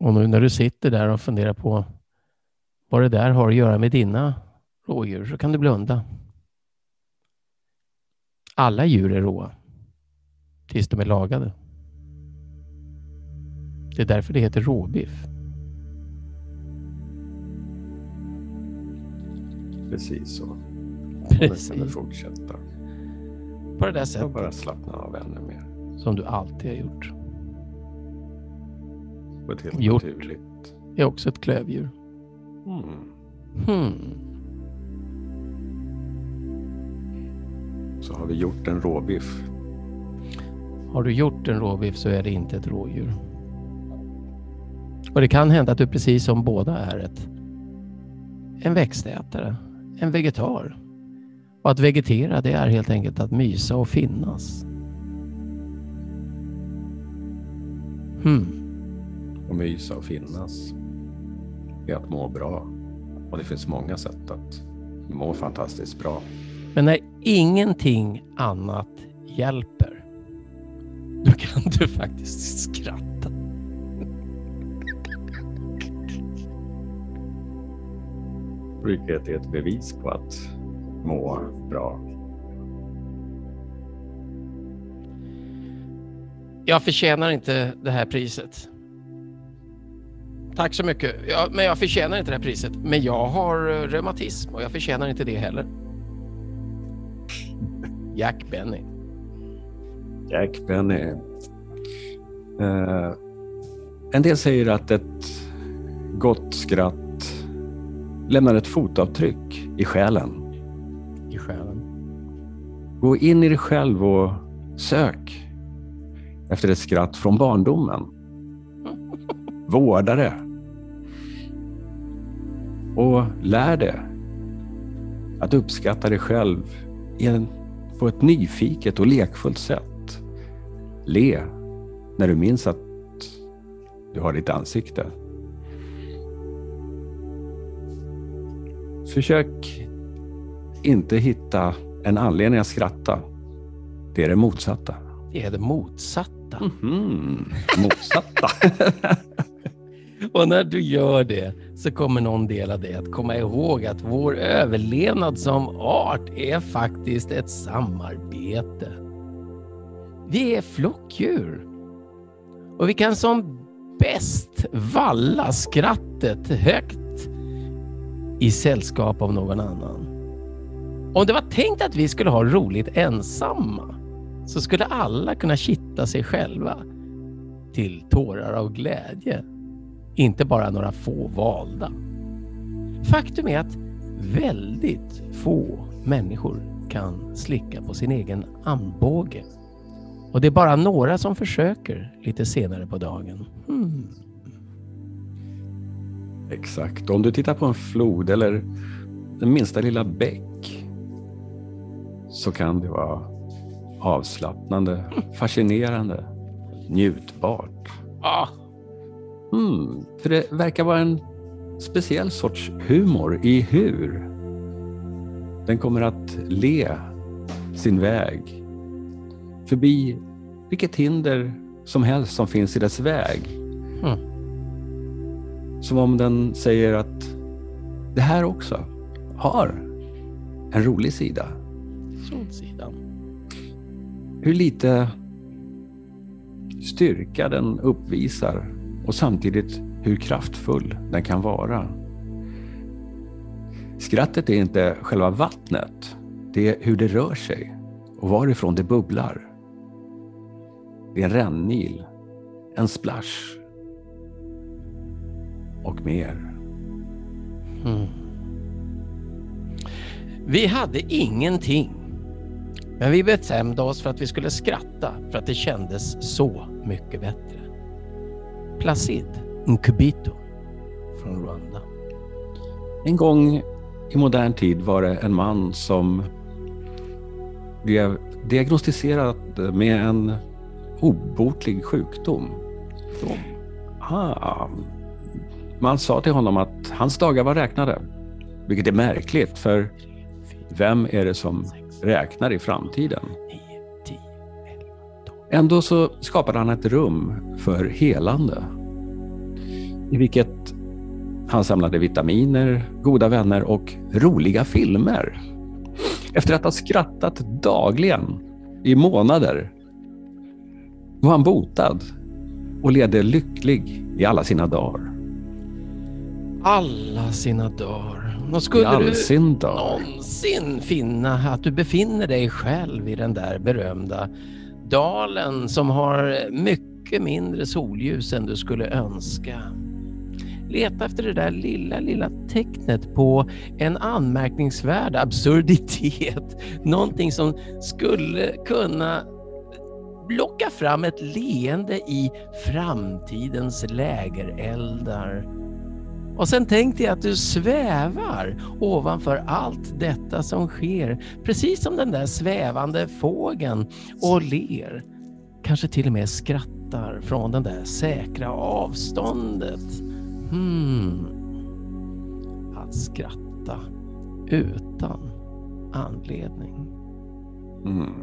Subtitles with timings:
[0.00, 1.84] Och nu när du sitter där och funderar på
[2.88, 4.34] vad det där har att göra med dina
[4.86, 6.04] rådjur så kan du blunda.
[8.54, 9.50] Alla djur är råa.
[10.68, 11.52] Tills de är lagade.
[13.96, 15.24] Det är därför det heter råbiff.
[19.90, 20.56] Precis så.
[21.30, 21.70] Precis.
[21.70, 22.54] kan du fortsätta.
[23.78, 25.64] På det där Och sättet bara slappna av ännu mer.
[25.98, 27.12] som du alltid har gjort.
[29.50, 30.02] På ett helt Gjort.
[30.04, 30.74] naturligt.
[30.96, 31.88] Är också ett klövdjur.
[32.66, 32.84] Mm.
[33.66, 33.92] Hmm.
[38.00, 39.44] Så har vi gjort en råbiff.
[40.92, 43.12] Har du gjort en råbiff så är det inte ett rådjur.
[45.14, 47.28] Och det kan hända att du precis som båda är ett
[48.62, 49.56] en växtätare,
[49.98, 50.78] en vegetar.
[51.62, 54.64] Och att vegetera det är helt enkelt att mysa och finnas.
[58.22, 58.59] Hmm.
[59.50, 60.74] Och mysa och finnas.
[61.86, 62.68] Det är att må bra.
[63.30, 64.62] Och det finns många sätt att
[65.08, 66.22] må fantastiskt bra.
[66.74, 68.88] Men när ingenting annat
[69.26, 70.04] hjälper,
[71.24, 73.30] då kan du faktiskt skratta.
[78.84, 80.50] Vilket är ett bevis på att
[81.04, 82.00] må bra.
[86.64, 88.68] Jag förtjänar inte det här priset.
[90.56, 91.14] Tack så mycket.
[91.28, 92.72] Ja, men jag förtjänar inte det här priset.
[92.76, 95.66] Men jag har eh, reumatism och jag förtjänar inte det heller.
[98.14, 98.84] Jack Benny.
[100.30, 101.14] Jack Benny.
[102.60, 103.12] Eh,
[104.12, 105.02] en del säger att ett
[106.18, 107.34] gott skratt
[108.28, 110.54] lämnar ett fotavtryck i själen.
[111.30, 111.82] i själen.
[113.00, 114.30] Gå in i dig själv och
[114.76, 115.46] sök
[116.50, 118.19] efter ett skratt från barndomen.
[119.70, 120.34] Vårda det.
[122.96, 123.94] Och lär dig
[125.40, 126.62] att uppskatta dig själv
[127.18, 127.46] en,
[127.98, 130.22] på ett nyfiket och lekfullt sätt.
[131.04, 131.40] Le
[132.18, 132.76] när du minns att
[134.14, 135.06] du har ditt ansikte.
[139.14, 139.86] Försök
[140.82, 143.18] inte hitta en anledning att skratta.
[144.14, 144.94] Det är det motsatta.
[145.32, 146.60] Det är det motsatta.
[146.82, 148.48] Mhm, Motsatta.
[150.32, 154.02] Och när du gör det så kommer någon del av dig att komma ihåg att
[154.02, 158.92] vår överlevnad som art är faktiskt ett samarbete.
[160.28, 161.66] Vi är flockdjur.
[162.78, 163.66] Och vi kan som
[163.98, 167.28] bäst valla skrattet högt
[168.40, 170.06] i sällskap av någon annan.
[171.14, 173.94] Om det var tänkt att vi skulle ha roligt ensamma
[174.46, 176.78] så skulle alla kunna kitta sig själva
[177.72, 179.44] till tårar av glädje.
[180.14, 181.92] Inte bara några få valda.
[183.04, 183.76] Faktum är att
[184.34, 186.56] väldigt få människor
[186.88, 189.44] kan slicka på sin egen armbåge.
[190.32, 193.46] Och det är bara några som försöker lite senare på dagen.
[193.66, 194.06] Hmm.
[196.50, 197.10] Exakt.
[197.10, 198.64] Om du tittar på en flod eller
[199.38, 200.86] den minsta lilla bäck
[202.28, 203.20] så kan det vara
[204.00, 205.04] avslappnande,
[205.38, 206.24] fascinerande,
[206.88, 207.88] njutbart.
[208.22, 208.48] Ah,
[209.52, 211.20] Mm, för det verkar vara en
[211.78, 214.30] speciell sorts humor i hur
[215.66, 216.88] den kommer att le
[217.74, 218.64] sin väg
[219.66, 220.18] förbi
[220.70, 221.52] vilket hinder
[221.84, 223.40] som helst som finns i dess väg.
[224.02, 224.18] Hmm.
[225.82, 227.36] Som om den säger att
[228.14, 228.84] det här också
[229.36, 229.74] har
[230.72, 231.46] en rolig sida.
[232.30, 232.92] Solsidan.
[234.42, 235.08] Hur lite
[236.82, 238.79] styrka den uppvisar
[239.10, 241.88] och samtidigt hur kraftfull den kan vara.
[243.98, 246.16] Skrattet är inte själva vattnet,
[246.54, 247.76] det är hur det rör sig
[248.18, 249.46] och varifrån det bubblar.
[251.14, 252.04] Det är en rännil,
[252.76, 253.58] en splash
[255.84, 256.54] och mer.
[257.84, 258.06] Mm.
[260.46, 261.94] Vi hade ingenting.
[262.98, 267.20] Men vi bestämde oss för att vi skulle skratta för att det kändes så mycket
[267.20, 267.69] bättre.
[268.80, 269.26] Placid
[269.66, 270.32] Nkubito
[271.22, 271.82] från Rwanda.
[273.04, 273.62] En gång
[274.10, 276.22] i modern tid var det en man som
[277.84, 278.18] blev
[278.48, 280.32] diagnostiserad med en
[281.00, 282.48] obotlig sjukdom.
[284.00, 284.68] Ah,
[285.78, 288.02] man sa till honom att hans dagar var räknade.
[288.66, 289.88] Vilket är märkligt, för
[290.68, 291.64] vem är det som
[292.02, 293.24] räknar i framtiden?
[295.52, 295.64] 9, 10, 11, 12.
[295.64, 298.64] Ändå så skapade han ett rum för helande.
[300.10, 300.74] i vilket
[301.48, 305.40] han samlade vitaminer, goda vänner och roliga filmer.
[306.34, 308.40] Efter att ha skrattat dagligen
[308.84, 309.72] i månader
[311.20, 311.98] var han botad
[312.82, 315.10] och levde lycklig i alla sina dagar.
[316.62, 318.38] Alla sina dagar.
[318.52, 320.00] Och skulle I all du sin dag.
[320.00, 324.28] någonsin finna att du befinner dig själv i den där berömda
[324.90, 329.62] dalen som har mycket mindre solljus än du skulle önska.
[330.68, 336.62] Leta efter det där lilla, lilla tecknet på en anmärkningsvärd absurditet.
[336.84, 339.22] Någonting som skulle kunna
[340.30, 342.30] locka fram ett leende i
[342.66, 345.59] framtidens lägereldar.
[346.40, 352.10] Och sen tänkte jag att du svävar ovanför allt detta som sker, precis som den
[352.10, 353.86] där svävande fågeln
[354.22, 355.02] och ler.
[355.62, 360.00] Kanske till och med skrattar från det där säkra avståndet.
[360.50, 361.26] Hmm.
[362.76, 363.78] Att skratta
[364.46, 365.30] utan
[365.92, 366.74] anledning.
[367.84, 368.14] Mm.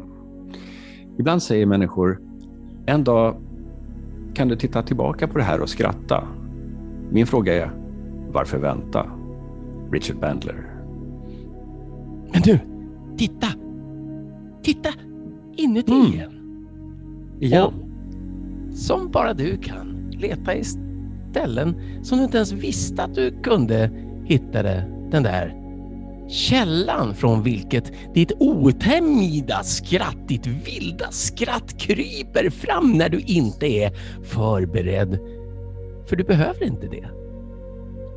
[1.18, 2.20] Ibland säger människor,
[2.86, 3.36] en dag
[4.34, 6.28] kan du titta tillbaka på det här och skratta.
[7.10, 7.77] Min fråga är,
[8.32, 9.06] varför vänta?
[9.92, 10.74] Richard Bandler.
[12.32, 12.58] Men du,
[13.16, 13.46] titta!
[14.62, 14.88] Titta
[15.56, 16.12] inuti Mm.
[16.12, 16.32] igen.
[17.40, 17.62] Igen?
[17.64, 17.72] Och
[18.76, 23.90] som bara du kan leta i ställen som du inte ens visste att du kunde
[24.24, 24.84] hitta det.
[25.10, 25.54] Den där
[26.28, 33.90] källan från vilket ditt otämjda skratt, ditt vilda skratt kryper fram när du inte är
[34.24, 35.18] förberedd.
[36.06, 37.08] För du behöver inte det.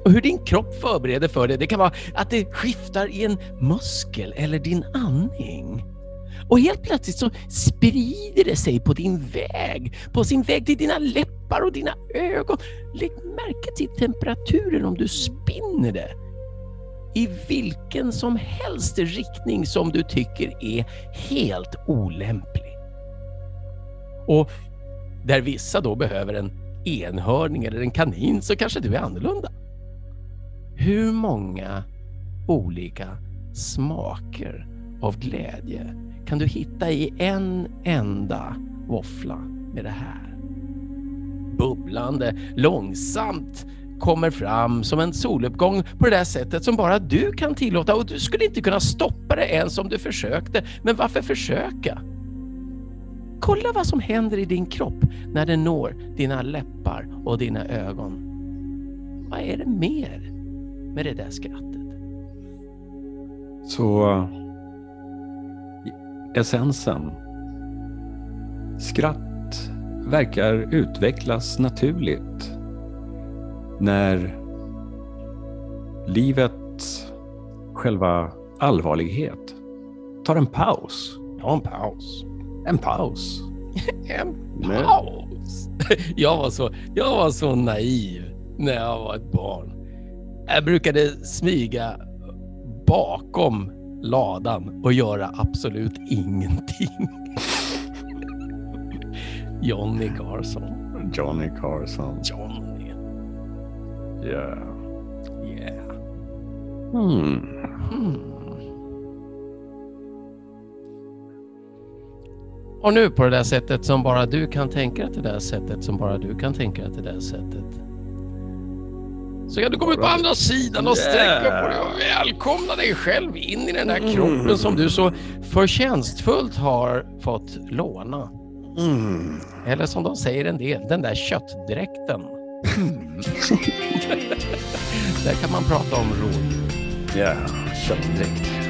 [0.05, 3.37] Och hur din kropp förbereder för det, det kan vara att det skiftar i en
[3.59, 5.83] muskel eller din andning.
[6.49, 10.97] Och helt plötsligt så sprider det sig på din väg, på sin väg till dina
[10.97, 12.57] läppar och dina ögon.
[12.93, 16.11] Lägg märke till temperaturen om du spinner det
[17.15, 22.77] i vilken som helst riktning som du tycker är helt olämplig.
[24.27, 24.51] Och
[25.25, 26.51] där vissa då behöver en
[26.85, 29.51] enhörning eller en kanin så kanske du är annorlunda.
[30.83, 31.83] Hur många
[32.47, 33.07] olika
[33.53, 34.67] smaker
[35.01, 35.95] av glädje
[36.25, 38.55] kan du hitta i en enda
[38.87, 39.35] våffla
[39.73, 40.35] med det här?
[41.57, 43.65] Bubblande, långsamt
[43.99, 48.05] kommer fram som en soluppgång på det där sättet som bara du kan tillåta och
[48.05, 50.63] du skulle inte kunna stoppa det ens om du försökte.
[50.83, 52.01] Men varför försöka?
[53.39, 58.27] Kolla vad som händer i din kropp när den når dina läppar och dina ögon.
[59.29, 60.40] Vad är det mer
[60.93, 61.81] med det där skrattet?
[63.65, 64.07] Så
[65.85, 65.91] i
[66.39, 67.11] essensen,
[68.79, 69.71] skratt
[70.05, 72.51] verkar utvecklas naturligt
[73.79, 74.37] när
[76.07, 77.13] livets
[77.73, 79.55] själva allvarlighet
[80.25, 81.17] tar en paus.
[81.41, 82.25] Ta en paus.
[82.67, 83.41] En paus.
[84.07, 85.69] En paus.
[86.15, 89.80] Jag var, så, jag var så naiv när jag var ett barn.
[90.47, 91.99] Jag brukade smyga
[92.87, 93.71] bakom
[94.01, 96.87] ladan och göra absolut ingenting.
[99.61, 100.63] Johnny Carson.
[101.13, 102.19] Johnny Carson.
[102.23, 102.93] Johnny.
[104.23, 104.57] Yeah.
[105.45, 105.95] Yeah.
[106.91, 107.47] Hmm.
[107.91, 108.31] Hmm.
[112.81, 115.83] Och nu på det där sättet som bara du kan tänka dig, det där sättet
[115.83, 117.90] som bara du kan tänka dig, det där sättet.
[119.51, 122.95] Så kan du komma ut på andra sidan och sträcka på dig och välkomna dig
[122.95, 125.11] själv in i den där kroppen som du så
[125.51, 128.29] förtjänstfullt har fått låna.
[128.77, 129.41] Mm.
[129.67, 132.21] Eller som de säger en del, den där köttdräkten.
[135.25, 137.17] där kan man prata om rådjur.
[137.17, 137.37] Yeah.
[137.87, 138.60] Köttdräkt.